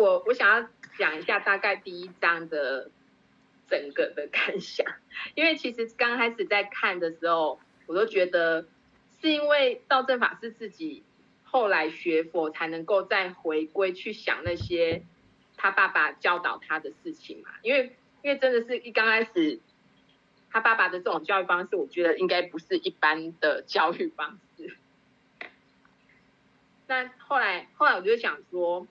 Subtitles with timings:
[0.00, 2.90] 我我想要讲一下大概第一章的
[3.68, 4.86] 整个的感想，
[5.34, 8.66] 因为其实刚开始在看的时候，我都觉得
[9.20, 11.02] 是因为道正法师自己
[11.44, 15.02] 后来学佛才能够再回归去想那些
[15.56, 19.60] 他爸爸教导他的事情嘛，因为因为真的是一刚开始。
[20.52, 24.76] 他爸爸的这种教育方式，我觉得应该不是一般的教育方式。
[26.88, 28.84] 那后来，后来我就想说，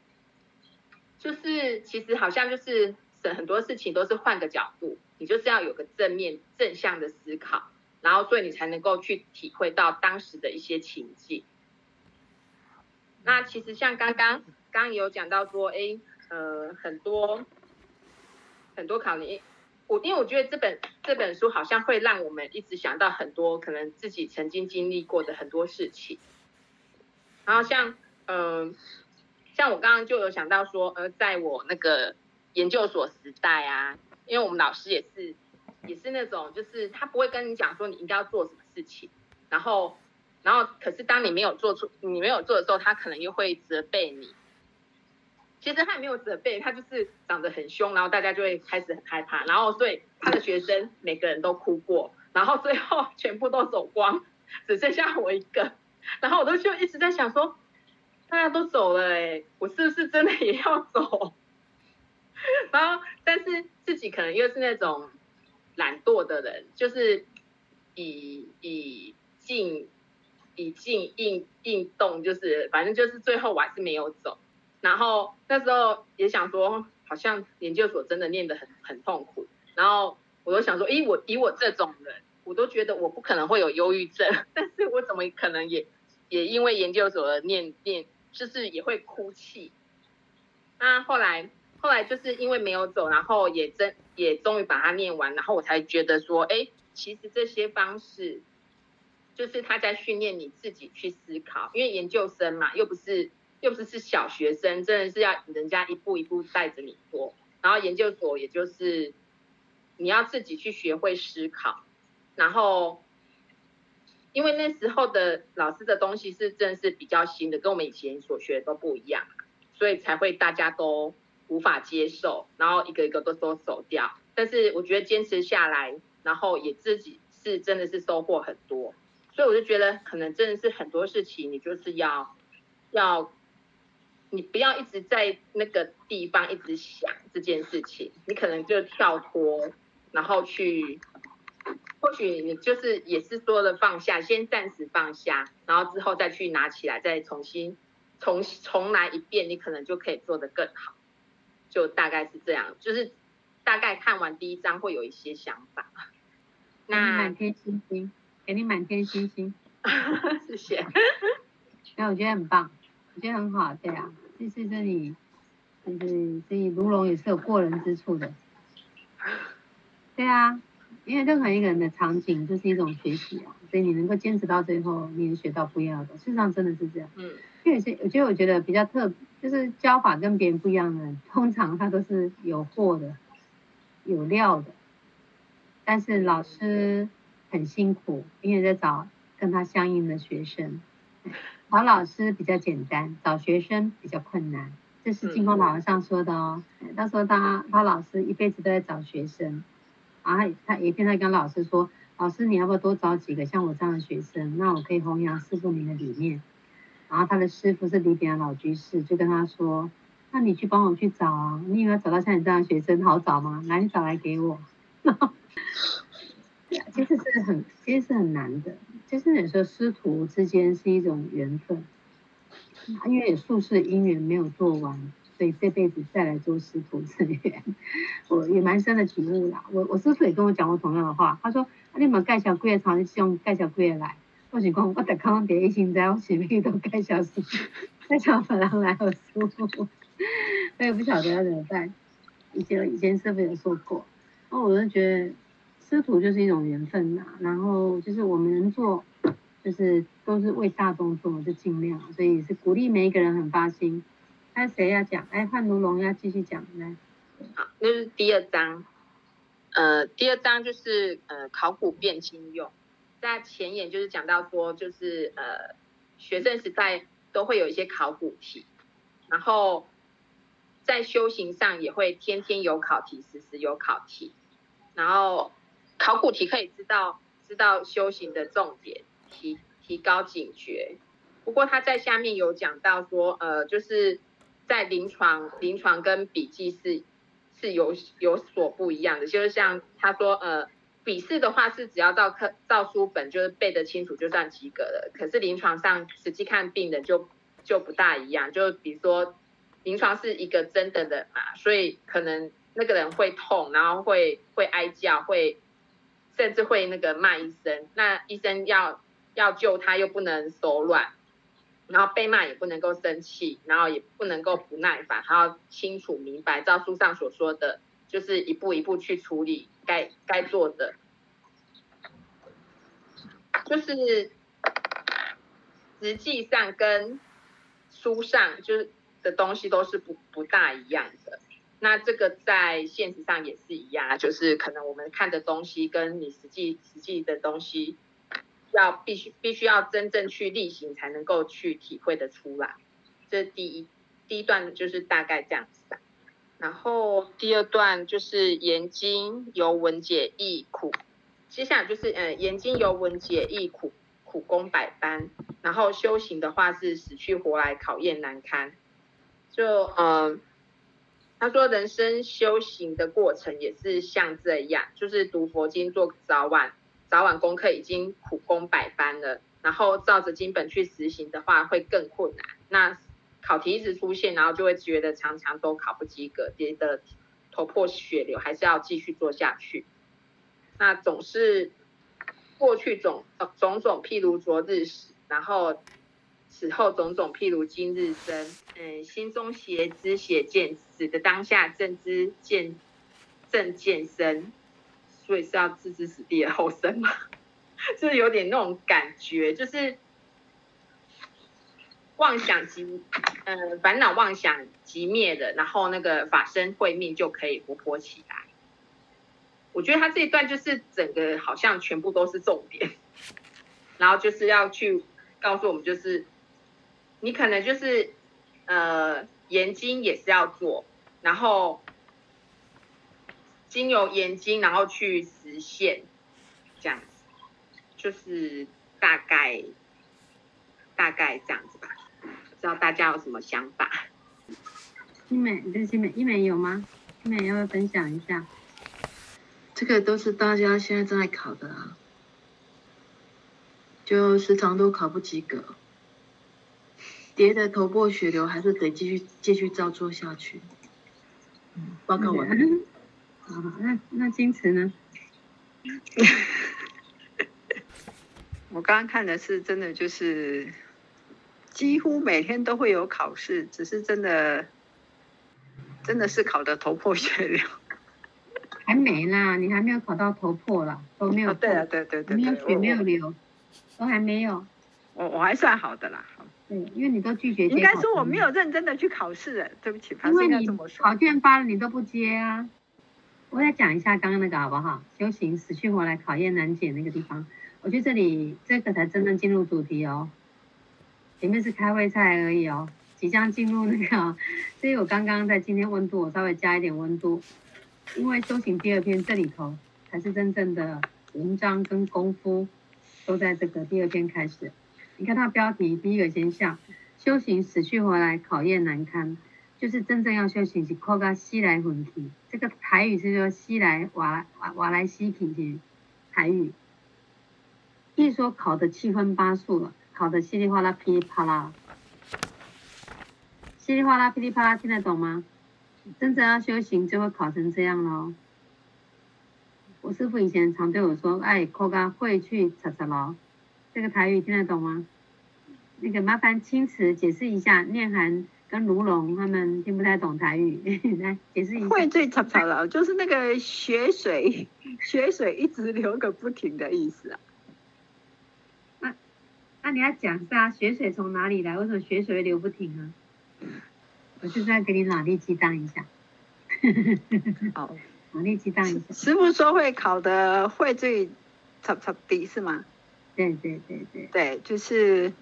[1.20, 7.70] 就是其实好像就是很多事情都是换个角度，你就是要有个正面正向的思考，
[8.02, 11.44] 然后所以你才能够去体会到当时的一些情境。
[13.26, 17.46] 那其实像刚刚刚有讲到说，哎，呃，很多
[18.76, 19.42] 很多考验。
[19.88, 26.18] 我因为我觉得这本这本书好像会让我们一直想到很多可能自己曾经经历过的很多事情，
[27.44, 27.96] 然后像
[28.28, 28.76] 嗯、
[29.60, 32.16] 像我刚刚就有想到说，呃，在我那个
[32.54, 35.36] 研究所时代啊，因为我们老师也是
[35.86, 39.10] 也是那种，就是他不会跟你讲说你应该要做什么事情，
[39.50, 39.98] 然后
[40.44, 44.34] 然后可是当你没有做出你没有做的时候，他可能又会责备你。
[45.60, 54.24] 其实他也没有责备，他就是长得很凶，然后大家就会开始很害怕，然后所以他的学生每个人都哭过，然后最后全部都走光，
[54.68, 55.74] 只剩下我一个，
[56.22, 57.58] 然后我都就一直在想说，
[58.30, 61.34] 大家都走了哎，我是不是真的也要走？
[62.72, 65.10] 然后但是自己可能又是那种
[65.76, 67.26] 懒惰的人，就是
[67.96, 69.88] 以以静
[70.56, 74.38] 以静应应动，就是反正就是最后我还是没有走。
[74.82, 79.48] 然后那时候也想说，好像研究所真的念得很很痛苦。
[79.76, 85.86] 然后我都想说，诶，我以我这种人，我都觉得我不可能会有忧郁症，但是我怎么可能也
[86.30, 89.72] 也因为研究所的念念，就是也会哭泣。
[90.80, 98.42] 那后来后来就是因为没有走，然后也真也终于把它念完，然后我才觉得说，诶，其实这些方式
[99.36, 103.32] 就是他在训练你自己去思考，因为研究生嘛，又不是。
[103.62, 107.34] 又不是是小学生，真的是要人家一步一步带着你做。
[107.62, 109.14] 然后研究所也就是
[109.98, 111.84] 你要自己去学会思考。
[112.38, 113.04] 然后
[114.34, 119.26] 因为那时候的老师的东西是真的是比较新的，跟我们以前所学的都不一样，
[119.74, 121.14] 所以才会大家都
[121.48, 124.12] 无法接受，然后一个一个都都走掉。
[124.36, 128.94] 但是我觉得坚持下来，然后也自己是真的是收获很多。
[129.34, 132.36] 所以我就觉得可能真的是很多事情你就是要
[132.92, 133.32] 要。
[134.32, 139.72] 你不要一直在那个地方一直想这件事情，你可能就跳脱，
[140.12, 141.00] 然后去，
[142.02, 147.78] 或许你就是也是说了放下，先暂时放下，然后之后再去拿起来，再重新
[148.20, 150.94] 重重来一遍，你可能就可以做得更好。
[151.70, 153.12] 就大概是这样，就是
[153.64, 155.88] 大概看完第一章会有一些想法。
[156.88, 158.12] 那满天星星，
[158.46, 159.54] 给你满天星星，
[160.48, 160.86] 谢谢。
[161.96, 162.72] 那我觉得很棒。
[163.16, 165.14] 我觉得很好，对啊，就是这里，
[165.86, 168.34] 就是所以卢龙也是有过人之处的，
[170.16, 170.62] 对啊，
[171.10, 177.32] 因为任何一个人的场景就是一种学习啊，所以你能够坚持到最后，你能学到不一样的，事实上真的是这样，嗯，
[177.64, 179.12] 因为有些，我觉得我觉得比较特，
[179.42, 183.16] 就是教法跟别人不一样的人，通常他都是有货的，
[184.06, 184.68] 有料的，
[185.84, 187.10] 但是老师
[187.50, 189.08] 很辛苦，因为在找
[189.40, 190.80] 跟他相应的学生。
[191.72, 194.72] 找老师比较简单，找学生比较困难，
[195.04, 196.64] 这是金光老和尚说的哦。
[196.96, 199.64] 他说他他老师一辈子都在找学生，
[200.24, 206.42] 然后他他一天在跟老师说，老师你要不要多找几个像我这样的学生，那我可以弘扬师父您的理念。
[207.10, 209.90] 然后他的师父是李炳南老居士，就跟他说，
[210.32, 213.64] 那你去帮我去找啊，你以为找到像你这样的学生好找吗？
[213.68, 214.60] 来，你找来给我。
[216.94, 218.76] 其实是很，其实是很难的。
[219.08, 221.84] 就是你说师徒之间是一种缘分，
[223.08, 227.64] 因为宿世姻缘没有做完，所以这辈子再来做师徒之缘，
[228.28, 229.64] 我也蛮深的体悟啦。
[229.72, 231.66] 我我师傅也跟我讲过同样的话，他说
[231.96, 234.18] ：“你们盖小柜厂是用盖小柜来，
[234.52, 237.42] 我是讲我得康别一心在，我前面都盖小师，
[238.08, 239.50] 盖小本来来有书，
[240.78, 241.94] 我也不晓得要怎么办。
[242.54, 244.06] 以前以前师傅有说过，
[244.52, 245.34] 那我就觉得。”
[245.90, 249.04] 师徒就是一种缘分呐，然后就是我们能做，
[249.64, 254.04] 就是都是为大众做，就尽量，所以是鼓励每一个人很发心。
[254.60, 255.26] 那谁要讲？
[255.32, 256.94] 哎，范卢龙要继续讲来。
[257.56, 258.84] 好，那是第二章。
[259.72, 262.70] 呃，第二章就是呃考古辨亲用，
[263.22, 265.76] 在前言就是讲到说，就是呃
[266.18, 268.66] 学生时代都会有一些考古题，
[269.30, 269.88] 然后
[270.84, 274.34] 在修行上也会天天有考题，时时有考题，
[274.94, 275.54] 然后
[275.98, 280.98] 考古题可以知道知道修行的重点，提提高警觉。
[281.46, 284.20] 不过他在下面有讲到说，呃，就是
[284.70, 287.04] 在临床临床跟笔记是
[287.60, 290.70] 是有有所不一样的，就是像他说，呃。
[291.02, 297.28] 笔试的话是只要照课照书本就是背得清楚就算及格了，可是临床上实际看病人就
[297.64, 299.34] 就不大一样，就比如说
[299.84, 305.58] 临床是一个真的人嘛，所以可能那个人会痛，然后会会哀叫，会
[306.38, 309.02] 甚至会那个骂医生，那医生要
[309.34, 311.14] 要救他又不能手软，
[311.90, 317.82] 然后被骂也不能够生气，然后也不能够不耐烦，还要清楚明白照书上所说的。
[318.12, 320.96] 就是一步一步去处理该该做的，
[323.68, 324.32] 就是
[326.02, 327.20] 实际上跟
[327.92, 328.90] 书上就是
[329.22, 331.38] 的东西都是不不大一样的。
[331.80, 337.96] 那这个在现实上也是一样，就是可能我们看的东西跟你实际实际的东西
[338.74, 342.76] 要必须必须要真正去例行才能够去体会得出来。
[343.30, 343.88] 这第一
[344.28, 345.98] 第一段就是大概这样子的。
[346.58, 350.92] 然后第二段就是研经由文解义苦，
[351.48, 353.94] 接下来就是呃研经由文解义苦
[354.26, 355.30] 苦功百般，
[355.62, 358.74] 然后修行的话是死去活来考验难堪，
[359.52, 360.42] 就嗯、
[361.40, 366.74] 他说人生修行的过程也是像这样，就是读佛经做早晚
[367.10, 372.46] 早晚功课已经苦功百般了，然后照着经本去实行的话会更困难。
[372.70, 372.98] 那
[373.42, 377.02] 考题一直出现，然后就会觉得常常都考不及格，跌得
[377.52, 379.86] 头破血流，还是要继续做下去。
[380.78, 381.72] 那总是
[382.58, 383.24] 过去种
[383.58, 385.82] 种种譬如昨日死，然后
[386.50, 388.48] 死后种种譬如今日生。
[388.78, 392.76] 嗯，心中邪知邪见，死的当下正知见
[393.52, 394.54] 正见生，
[395.30, 397.12] 所以是要置之死地而后生嘛，
[398.02, 399.96] 就是有点那种感觉，就是。
[402.18, 403.02] 妄想即，
[403.46, 408.36] 呃，烦恼妄想即灭的，然后那个法身慧命就可以活泼起来。
[409.72, 412.92] 我觉得他这一段就是整个好像全部都是重点，
[413.98, 415.02] 然后就是要去
[415.40, 416.26] 告诉我们，就是
[417.22, 418.10] 你可能就是
[418.66, 420.84] 呃研经也是要做，
[421.22, 421.82] 然后
[423.70, 426.02] 经由研经，然后去实现
[426.82, 427.24] 这样子，
[427.96, 428.66] 就是
[429.00, 429.64] 大概
[430.96, 431.96] 大概这样子吧。
[432.22, 432.28] 不
[432.60, 434.08] 知道大家有什么想法？
[435.30, 436.84] 新美，对新美，一美有吗？
[437.24, 438.46] 一美要不要分享一下？
[439.76, 441.96] 这个都是大家现在正在考的啊，
[444.04, 445.64] 就时常都考不及格，
[447.36, 450.60] 跌得头破血流，还是得继续继续照做下去。
[451.76, 452.80] 嗯，报告完了。
[453.50, 454.94] 好，那那金池呢？
[458.72, 460.72] 我刚刚看的是真的就是。
[461.72, 464.66] 几乎每天都会有考试，只是真的，
[466.04, 467.66] 真的是考得头破血流。
[468.86, 471.52] 还没啦，你还没有考到头破了，都没有。
[471.52, 473.34] 哦、对啊，对对对，没有血没有流，
[473.98, 474.66] 都还没有。
[475.14, 476.26] 我我还算好的啦。
[476.68, 477.68] 对，因为你都拒绝。
[477.68, 482.68] 应该说我没有认真的去考试，对不起，因为你考卷发了你都不接啊。
[483.52, 485.02] 我再讲一下刚刚那个好不好？
[485.18, 487.46] 修行死去活来考验难解那个地方，
[487.82, 490.30] 我觉得这里这个才真正进入主题哦。
[491.42, 494.38] 前面是开胃菜而已哦，即将进入那个，
[494.80, 497.42] 所以我刚刚在今天温度我稍微加一点温度，
[498.16, 499.76] 因为修行第二篇这里头
[500.12, 501.02] 才是真正的
[501.34, 502.68] 文章跟功夫
[503.26, 504.72] 都在这个第二篇开始。
[505.18, 506.78] 你看它标题第一个现象，
[507.18, 509.38] 修行死去活来考验难堪，
[509.80, 515.80] 就是真正要修行是靠个西来混体，这个台语是说西来瓦瓦瓦来西体是
[516.34, 516.72] 台语，
[518.16, 519.94] 一说考的七荤八素了。
[520.12, 521.72] 考的稀里哗啦、噼里啪啦，
[523.78, 525.46] 稀里哗啦、噼里啪啦，听得懂吗？
[526.20, 528.34] 真正要修行就会考成这样喽。
[530.02, 533.36] 我师父以前常对我说：“哎，考个会去查查喽。”
[533.96, 535.06] 这个台语听得懂吗？
[536.02, 541.88] 那个麻烦青瓷解释一下，念涵跟卢龙他们听不太懂台语， 来解释一下。
[541.88, 544.68] 会最吵吵了，就是那个血水，
[545.02, 547.40] 血水一直流个不停的意思啊。
[549.00, 549.16] 那
[549.82, 551.78] 那你要讲是啊，血水从哪里来？
[551.78, 553.10] 为什么血水流不停啊？
[554.42, 556.06] 我就是在给你脑力激荡一下。
[557.74, 557.94] 好，
[558.32, 559.14] 脑力激荡一下。
[559.14, 561.28] 师傅说会考的会最
[561.82, 562.86] 吵吵的是吗？
[563.36, 564.30] 对对对对。
[564.32, 565.34] 对，就是，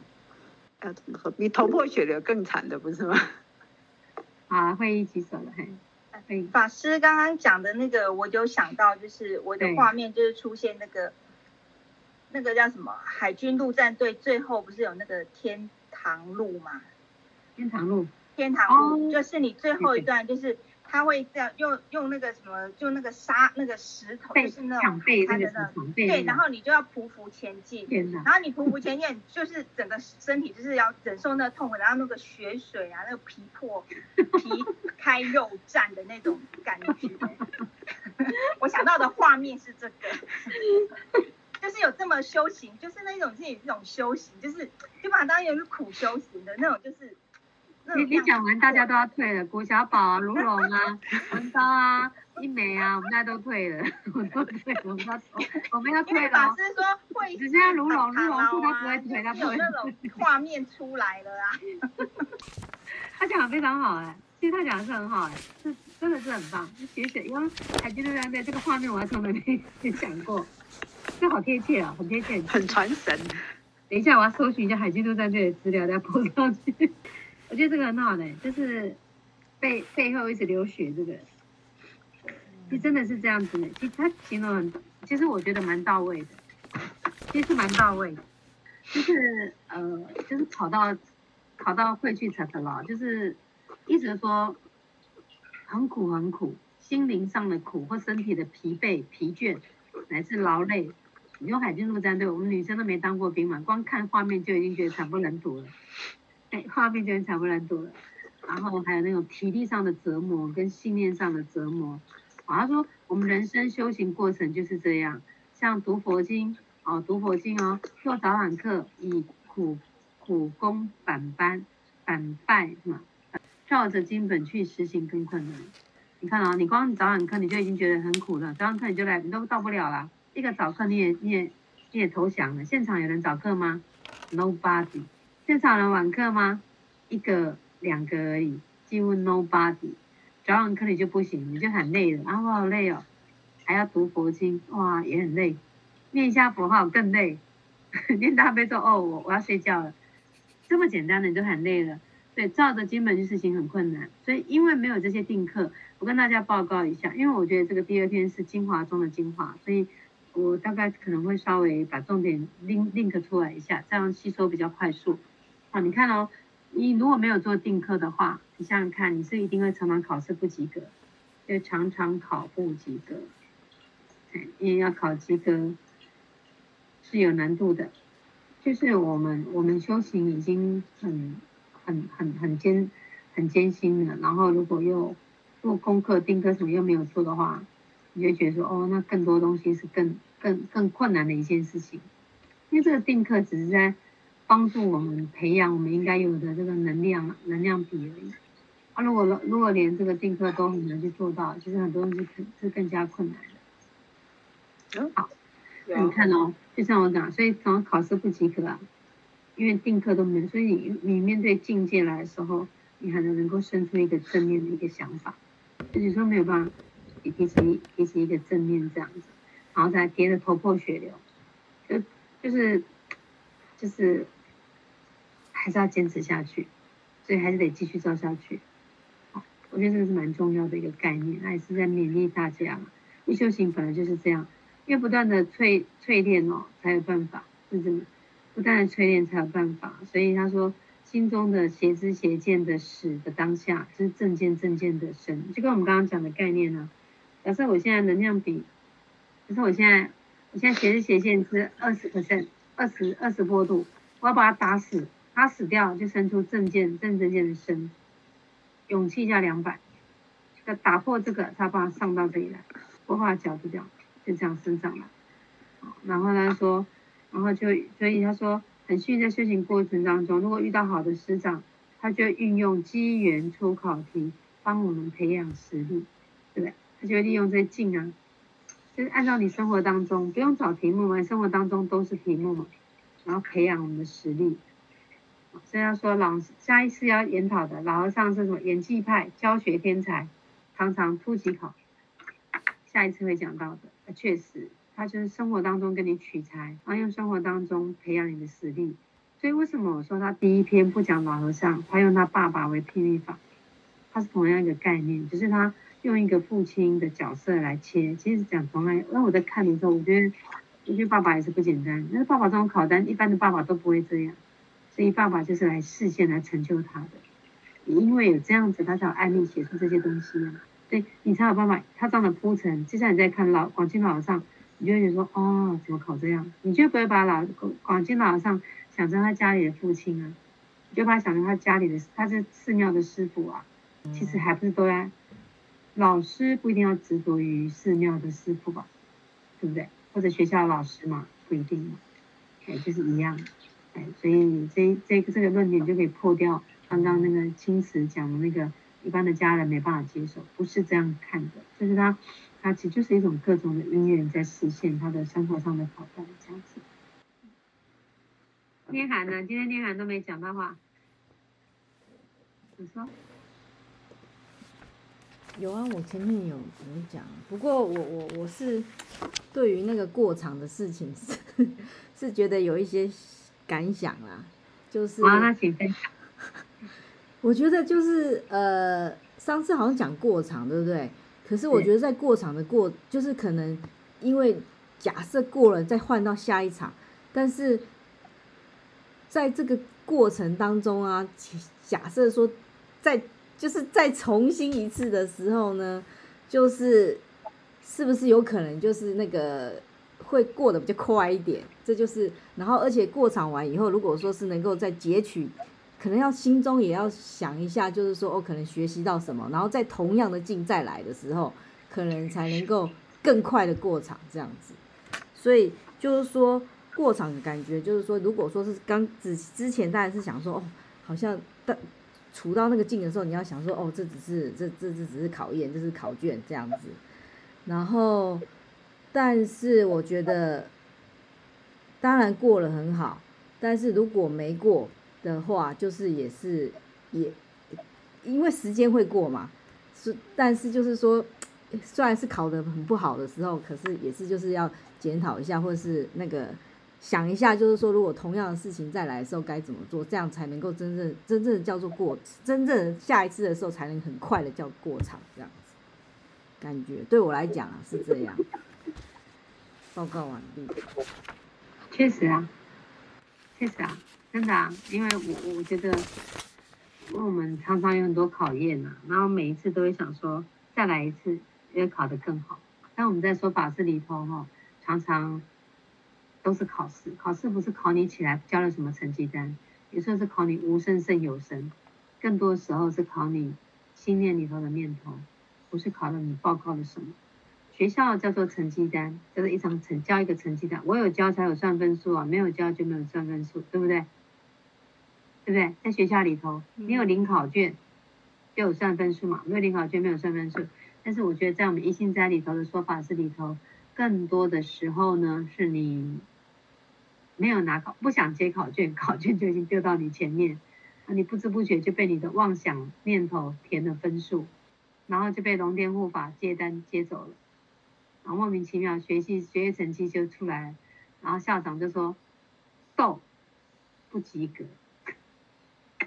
[0.79, 1.31] 呃，怎么说？
[1.31, 3.19] 比头破血流更惨的不是吗？
[4.48, 5.67] 啊，会一起走的，嘿。
[6.51, 11.13] 法师刚刚讲的那个，我就想到，就是我的画面就是出现那个，
[12.31, 12.93] 那个叫什么？
[13.03, 16.81] 海军陆战队最后不是有那个天堂路吗？
[17.55, 18.07] 天堂路。
[18.36, 20.57] 天堂路就是你最后一段，就是。
[20.89, 27.88] 他会这样用用那个什么，就那个沙那个石头，就是那种看的那种，对，然后你就要匍匐前进，
[28.24, 34.65] 然后你匍匐前进，就是整个身体就是要忍受那个痛苦，然后那个血水啊，那个皮破皮
[34.98, 37.10] 开肉绽的那种感觉。
[38.60, 39.96] 我想到的画面是这个，
[41.62, 44.70] 就是有这么修行，就是那种自己这种修行，就是
[45.03, 47.15] 就把它当成是苦修行的那种，就是。
[47.96, 49.46] 你你讲完，大家都要退了。
[49.46, 51.00] 郭小宝啊，卢 龙啊，
[51.32, 55.22] 文刀啊，一梅啊，我们大家都退了， 我都退，我们要
[55.72, 56.29] 我们要退了。
[56.29, 59.56] 法师说会，只剩下卢龙，卢龙说他不会退，他不会。
[59.56, 61.46] 那种画面出来了啊。
[63.17, 65.32] 他讲的非常好哎，其实他讲的是很好哎，
[65.63, 66.70] 是真的是很棒。
[66.94, 67.50] 写写，因为
[67.82, 70.46] 海军陆战队这个画面我还从来没没讲过，
[71.20, 73.17] 这好贴切啊，很贴切，很传神。
[73.89, 76.91] 等一下我要搜寻一下海军陆战队的资料再铺上去。
[77.50, 78.96] 我觉得这个很好的，就是
[79.60, 81.13] 背背后一直流血这个，
[82.70, 83.70] 其实真的是这样子的。
[83.80, 84.74] 其实他形容很，
[85.06, 86.27] 其实我觉得蛮到位的，
[87.32, 88.22] 其实蛮到位的，
[88.92, 90.96] 就是呃，就是考到
[91.56, 93.36] 考到会去查的了，就是
[93.86, 94.56] 一直说
[95.66, 99.58] 很苦很苦，心灵上的苦或身体的疲惫疲倦
[100.10, 100.92] 乃至劳累。
[101.39, 105.68] 你说海军陆战队，我们女生都没当过兵嘛，光看画面就已经觉得惨不忍睹了。
[106.51, 107.92] 哎，画面就很惨不忍睹了，
[108.48, 112.00] 然后还有那种体力上的折磨跟信念上的折磨。
[112.46, 115.22] 啊，他说我们人生修行过程就是这样，
[115.54, 119.77] 像读佛经哦，读佛经哦，做早晚课以苦
[120.20, 121.66] 苦功反班
[122.06, 123.01] 反败嘛，
[123.68, 125.62] 照着经本去实行更困难。
[126.22, 131.44] 你看啊、你光早晚课你就已经觉得很苦了，早晚课你就来你都到不了了，一个早课你也你也
[131.92, 132.63] 你也投降了。
[132.63, 133.82] 现场有人早课吗
[134.32, 135.04] ？Nobody。
[135.48, 136.62] 现场人晚课吗？
[137.08, 139.94] 一个两个而已，几乎 nobody。
[140.46, 143.06] 早晚课你就不行，你就很累了，啊，我好累哦，
[143.63, 145.56] 还要读佛经，哇，也很累。
[146.12, 147.38] 念一下佛号更累，
[148.20, 149.94] 念大悲咒，哦，我我要睡觉了。
[150.68, 151.98] 这么简单的你就很累了，
[152.36, 154.10] 对，照着经本去实行很困难。
[154.25, 159.88] 所以因为没有这些定课，我跟大家报告一下，因为我觉得这个第二篇是精华中的精华，所以
[160.34, 165.18] 我大概可能会稍微把重点 link link 出来一下，这样吸收比较快速。
[165.79, 166.29] 你看哦，
[166.72, 170.81] 你如果没有做定课的话，你想想看，你是一定会常常考试不及格，
[171.48, 173.15] 就常常考不及格，
[174.60, 175.74] 因为要考及格
[177.03, 177.89] 是有难度的。
[178.63, 181.36] 就是我们我们修行已经很
[181.86, 182.89] 很很很艰
[183.36, 185.15] 很艰辛了，然后如果又
[185.62, 187.63] 做功课定课什么又没有做的话，
[188.13, 192.01] 你就觉得说哦，那更多东西是更更更困难的一件事情，
[192.72, 193.93] 因为这个定课只是在。
[194.48, 198.34] 帮助我们培养我们应该有的这个能量能量比而已。
[198.94, 205.01] 啊，如果如果连这个定课都很难去做到，其实很多人是是更加困难的。
[205.01, 205.30] 嗯，好，
[205.86, 208.80] 那你看哦，就像我讲，所以常常考试不及格啊，
[209.56, 212.68] 因为定课都没有，所以你你面对境界来的时候，
[213.00, 215.36] 你还能能够生出一个正面的一个想法，
[215.92, 216.72] 就是说没有办法
[217.22, 219.22] 提起提起一个正面这样子，
[219.75, 221.12] 然后再跌得头破血流，
[221.88, 222.01] 就
[222.42, 222.82] 就是
[223.77, 224.25] 就是。
[225.68, 226.66] 还是要坚持下去，
[227.26, 228.62] 所以还是得继续照下去。
[229.34, 232.80] 好，我觉得这个是蛮重要的一个概念，那也是在勉励大家。
[233.26, 234.48] 一修行本来就是这样，
[234.86, 238.06] 因为不断的淬淬炼哦，才有办法，是真的。
[238.56, 240.00] 不断的淬炼才有办法。
[240.10, 246.90] 所以他说，心中的邪知邪见的始的当下，就是正见正见的生，就跟我们刚刚讲的概念呢、
[247.44, 247.44] 啊。
[247.44, 248.64] 假设我现在能量比，
[249.50, 250.10] 假设我现在，
[250.54, 252.48] 我现在邪知邪见是二十 percent，
[252.78, 253.86] 二十二十波度，
[254.22, 255.06] 我要把它打死。
[255.38, 257.91] 他死掉就生出正见，正正见的生，
[258.88, 259.79] 勇气加两百，
[260.65, 262.60] 要打破这个，他把它上到这里来，
[263.06, 263.88] 不画脚就这样，
[264.25, 265.06] 就这样生长了。
[266.03, 266.88] 然后他说，
[267.32, 267.67] 然后就
[268.00, 271.62] 所以他说，很幸运在修行过程当中，如果遇到好的师长，
[272.01, 274.32] 他就运用机缘出考题，
[274.63, 276.03] 帮我们培养实力，
[276.56, 276.74] 对不对？
[277.00, 278.12] 他就会利用这些境啊，
[278.96, 282.65] 就是按照你生活当中不用找题目嘛，生活当中都是题目嘛，
[283.24, 284.58] 然后培养我们的实力。
[285.66, 288.62] 所以要说老下一次要研讨的老和尚是什么？
[288.62, 290.28] 演技派，教学天才，
[290.78, 291.74] 常常突击考。
[292.86, 298.96] 下一次会讲到的，确实，他就是生活当中跟你取材，然后用生活当中培养你的实力。
[299.40, 303.38] 所以为什么我说他第一篇不讲老和尚，他用他爸爸为譬喻法，
[304.12, 308.16] 他是同样一个概念，就是他用一个父亲的角色来切。
[308.16, 310.34] 其实讲同样，那我在看的时候，我觉得，
[310.88, 312.08] 我觉得爸爸也是不简单。
[312.12, 314.34] 那爸爸这种考单，一般的爸爸都不会这样，
[314.98, 317.08] 所以爸爸就是来视线来成就他的。
[317.86, 320.56] 也因为有这样子，他才有案例写出这些东西啊。
[320.89, 322.86] 对，你才有办法，他这样的铺陈。
[322.86, 324.44] 就像你在看老广钦老上，
[324.80, 326.51] 你就会觉得说，哦，怎么考这样？
[326.63, 327.46] 你就不会把老
[327.84, 328.62] 广钦老上
[328.96, 330.34] 想成他家里的父亲啊，
[330.89, 333.63] 你就把他想成他家里的，他是寺庙的师傅啊。
[334.13, 335.10] 其实还不是都要，
[335.96, 338.88] 老师不一定要执着于寺庙的师傅吧，
[339.60, 339.89] 对不对？
[340.13, 341.98] 或者学校的老师嘛，不一定嘛，
[342.66, 343.38] 哎，就是一样，
[344.22, 348.72] 所以这这个这个论点就可以破掉刚刚那个青瓷讲的那个
[349.04, 352.18] 一般的家人没办法接受，不是这样看的，就是他
[352.62, 356.82] 他其实就是一种各种的因缘在实现他的生活上的挑战这样子。
[358.89, 359.44] 念涵呢？
[359.46, 360.77] 今天念涵都没讲到话，
[362.77, 363.08] 你说。
[365.60, 368.84] 有啊，我前面有有讲，不过我我我是
[369.51, 371.68] 对于那个过场的事情是
[372.16, 373.10] 是觉得有一些
[373.68, 374.44] 感想啦，
[374.90, 376.12] 就是啊，那请分享。
[377.42, 381.10] 我觉得就是呃，上次好像讲过场，对不对？
[381.48, 383.78] 可是我觉得在过场的过，就是可能
[384.22, 384.58] 因为
[384.98, 386.94] 假设过了再换到下一场，
[387.34, 387.80] 但是
[389.30, 391.28] 在这个过程当中啊，
[391.86, 392.50] 假设说
[393.02, 393.22] 再。
[393.60, 396.04] 就是再重新一次的时候呢，
[396.48, 397.18] 就是
[397.84, 399.82] 是不是有可能就是那个
[400.26, 401.64] 会过得比较快一点？
[401.86, 405.48] 这就是，然后而且过场完以后，如果说是能够再截取，
[406.01, 411.53] 可能要心中也要想一下，就是说哦，可能学习到什么，然后在同样的境再来的时候，
[411.90, 412.90] 可能才能够
[413.24, 414.74] 更快的过场这样子。
[415.36, 416.62] 所以就是说
[416.96, 420.64] 过场的感觉，就是说如果说是刚之之前，当然是想说哦，
[421.06, 421.77] 好像但。
[422.34, 426.90] 处到那个境的时候，你要想说，哦，这只是这这这只是考验，这是考卷这样子。
[427.66, 428.40] 然后，
[429.18, 430.68] 但是我觉得，
[432.00, 433.20] 当然过了很好，
[433.60, 434.88] 但是如果没过
[435.24, 436.72] 的话，就是也是
[437.10, 437.32] 也，
[438.24, 439.50] 因为时间会过嘛，
[439.96, 441.25] 是，但是就是说，
[441.84, 446.50] 虽然是考得很不好的时候，可是也是就是要检讨一下，或者是那个。
[447.00, 455.74] 想一下，就是说，如果同样的事情再来的时候该怎么做，这样才能够真正真正的叫做过，真正下一次的时候才能很快的叫过场，这样子。
[456.60, 458.36] 感觉对我来讲啊是这样。
[459.98, 460.62] 报告完毕。
[461.92, 462.48] 确实啊，
[463.57, 463.98] 确实啊，
[464.31, 465.90] 真的啊，因为我我觉得，
[467.10, 471.40] 因为我们常常有很多考验呐，然后每一次都会想说再来一次，
[471.74, 472.60] 要考得更好。
[472.94, 474.46] 但我们在说法事里头哈，
[474.86, 475.42] 常常。
[476.44, 479.57] 都是考试，考试不是考你起来交了什么成绩单，
[479.92, 481.70] 有时候是考你无声胜有声，
[482.22, 483.53] 更多时候是考你
[483.94, 485.20] 心念里头的念头，
[485.70, 487.07] 不是考了你报告了什么。
[487.77, 494.03] 学校叫做成绩单，叫做一张成交一个成绩单，我有交才有算分数啊，没有交就没有算分数，对不对？
[495.46, 495.75] 对不对？
[495.83, 497.75] 在学校里头，你有领考卷
[498.55, 500.66] 就有算分数嘛，没有领考卷没有算分数。
[501.03, 503.55] 但是我觉得在我们一心斋里头的说法是里头，
[503.94, 506.20] 更多的时候呢，是你。
[507.40, 510.59] 没有拿考，不想接考卷， 考卷就已经丢到你前面，
[511.05, 514.48] 啊，你不知不觉就被你的妄想念头填了分数，
[515.05, 517.29] 然后就被龙天护法接单接走了，
[518.27, 520.75] 然后莫名其妙学习学业成绩就出来了，
[521.22, 522.13] 然后校长就说，
[522.94, 523.22] 逗，
[524.09, 524.66] 不及格，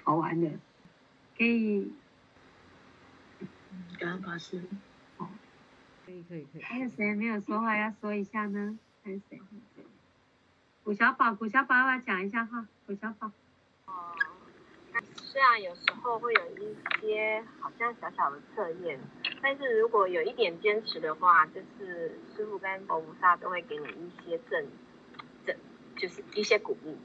[0.03, 0.51] 考完了，
[1.35, 1.91] 可以，
[3.97, 4.61] 感恩法师，
[5.17, 5.29] 哦，
[6.05, 8.77] 可以可以可以，还有谁没有说话要说一下呢？
[9.03, 9.41] 还有谁？
[10.83, 12.67] 古小宝，古小宝，要不要讲一下哈？
[12.85, 13.31] 古小宝。
[15.11, 18.99] 哦、嗯，虽然有时候会有一些好像小小的测验，
[19.41, 24.67] 但是如果有一点坚持的话，就是师傅跟佛菩萨都会给你一些正
[25.45, 25.55] 正，
[25.97, 26.97] 就是一些鼓励。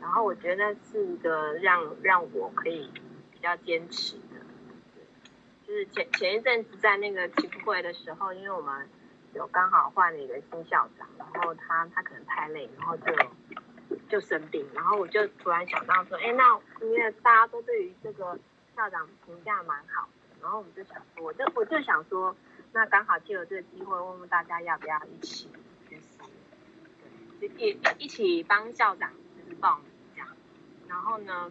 [0.00, 2.90] 然后我觉得是一个让让我可以
[3.30, 4.44] 比较坚持的。
[5.66, 8.88] 就是前前一阵子在那个祈福会的时候，因为我们。
[9.34, 13.04] 有刚好换了一个新校长，然后他他可能太累，然后就
[14.08, 18.38] 就生病，然后我就突然想到说，哎，那因为大家都对于这个
[18.76, 20.08] 校长评价蛮好，
[20.40, 22.34] 然后我们就想说，我就我就想说，
[22.72, 25.48] 那刚好借由这个机会，问问大家要不要一起，
[25.90, 26.02] 就是
[27.40, 30.28] 对，就一一起帮校长就是报名这样，
[30.88, 31.50] 然后呢，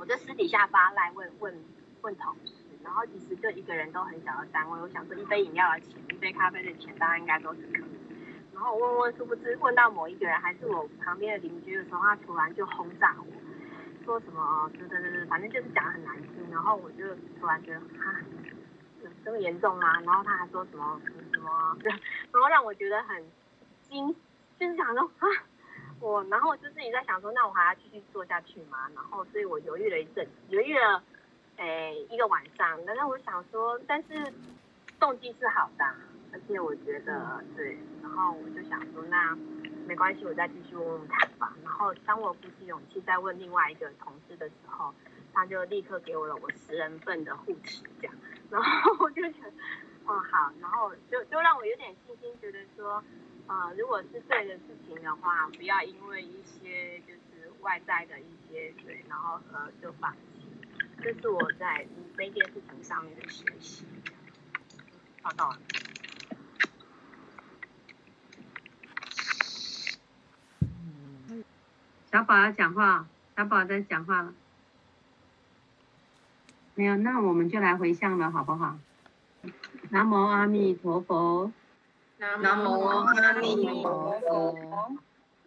[0.00, 1.64] 我就私底下发赖问问
[2.02, 2.52] 问同事。
[2.84, 7.84] 然后其实就一个人都很小的单位，我想说一杯饮料的钱，一杯咖啡的钱，大家应该都是可以。
[8.58, 18.16] 然后我问问，殊不知问到某一个人，还是我旁边的邻居的时候，他突然就轰炸我，说什么，对对对对，反正就是讲的很难听，然后我就突然觉得，哈，
[19.24, 20.00] 这么严重吗？
[20.00, 23.24] 然后他还说什么什么什么，然后让我觉得很
[23.88, 24.12] 惊，
[24.58, 25.26] 就是想说啊，
[26.00, 28.90] 我，然后就自己在想说，那我还要继续做下去吗？
[28.92, 31.00] 然后所以我犹豫了一阵，犹豫了，
[31.58, 34.32] 诶，一个晚上，然后我想说，但是
[34.98, 35.84] 动机是好的，
[36.32, 39.36] 而且我觉得对，然后我就想说那。
[39.88, 41.56] 没关系，我再继续问问看吧。
[41.64, 44.94] 然后当我鼓起勇气再问另外一个同事的时候，
[45.32, 48.14] 他就立刻给我了我十人份的护持，这样。
[48.50, 49.48] 然后我就觉得，
[50.04, 53.02] 哦好，然后就就让我有点信心，觉得说，
[53.46, 60.52] 呃，如果是对的事情的话，不要因为一些就是外在的一些对，然后呃就放弃。
[61.02, 63.86] 这是我在这件事情上面的学习。
[65.22, 65.50] 报告
[72.10, 74.32] 小宝要讲话，小宝在讲话了。
[76.74, 78.78] 没有，那我们就来回向了，好不好？
[79.90, 81.52] 南无阿弥陀佛。
[82.18, 84.54] 南无阿弥陀佛。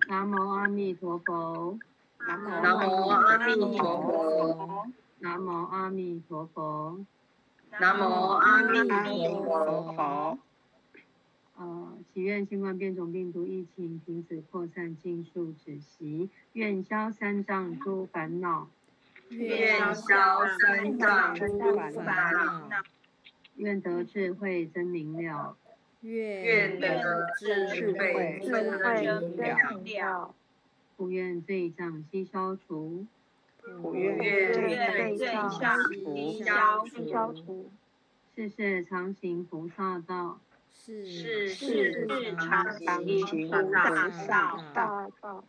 [0.08, 1.80] 南无阿弥陀佛。
[2.19, 4.78] 南无阿弥陀佛。
[5.19, 7.06] 南无阿弥陀佛。
[7.80, 8.04] 南无
[8.38, 10.38] 阿弥陀佛。
[11.58, 16.30] 呃，祈愿新冠变种病毒疫情停止扩散，尽数止息。
[16.54, 18.69] 愿消三障诸烦恼。
[19.30, 21.93] 愿消三障诸烦
[22.34, 22.69] 恼。
[23.56, 25.56] 愿得智慧真明了。
[26.02, 28.65] 愿得智慧真
[29.82, 30.36] 明了。
[30.97, 33.06] 不愿罪障悉消除。
[33.82, 35.17] 不愿罪
[35.62, 35.80] 障
[36.89, 37.69] 悉消除。
[38.36, 40.41] 世世常行菩萨道。
[40.73, 43.05] 是是是，常行
[43.47, 45.45] 菩萨道。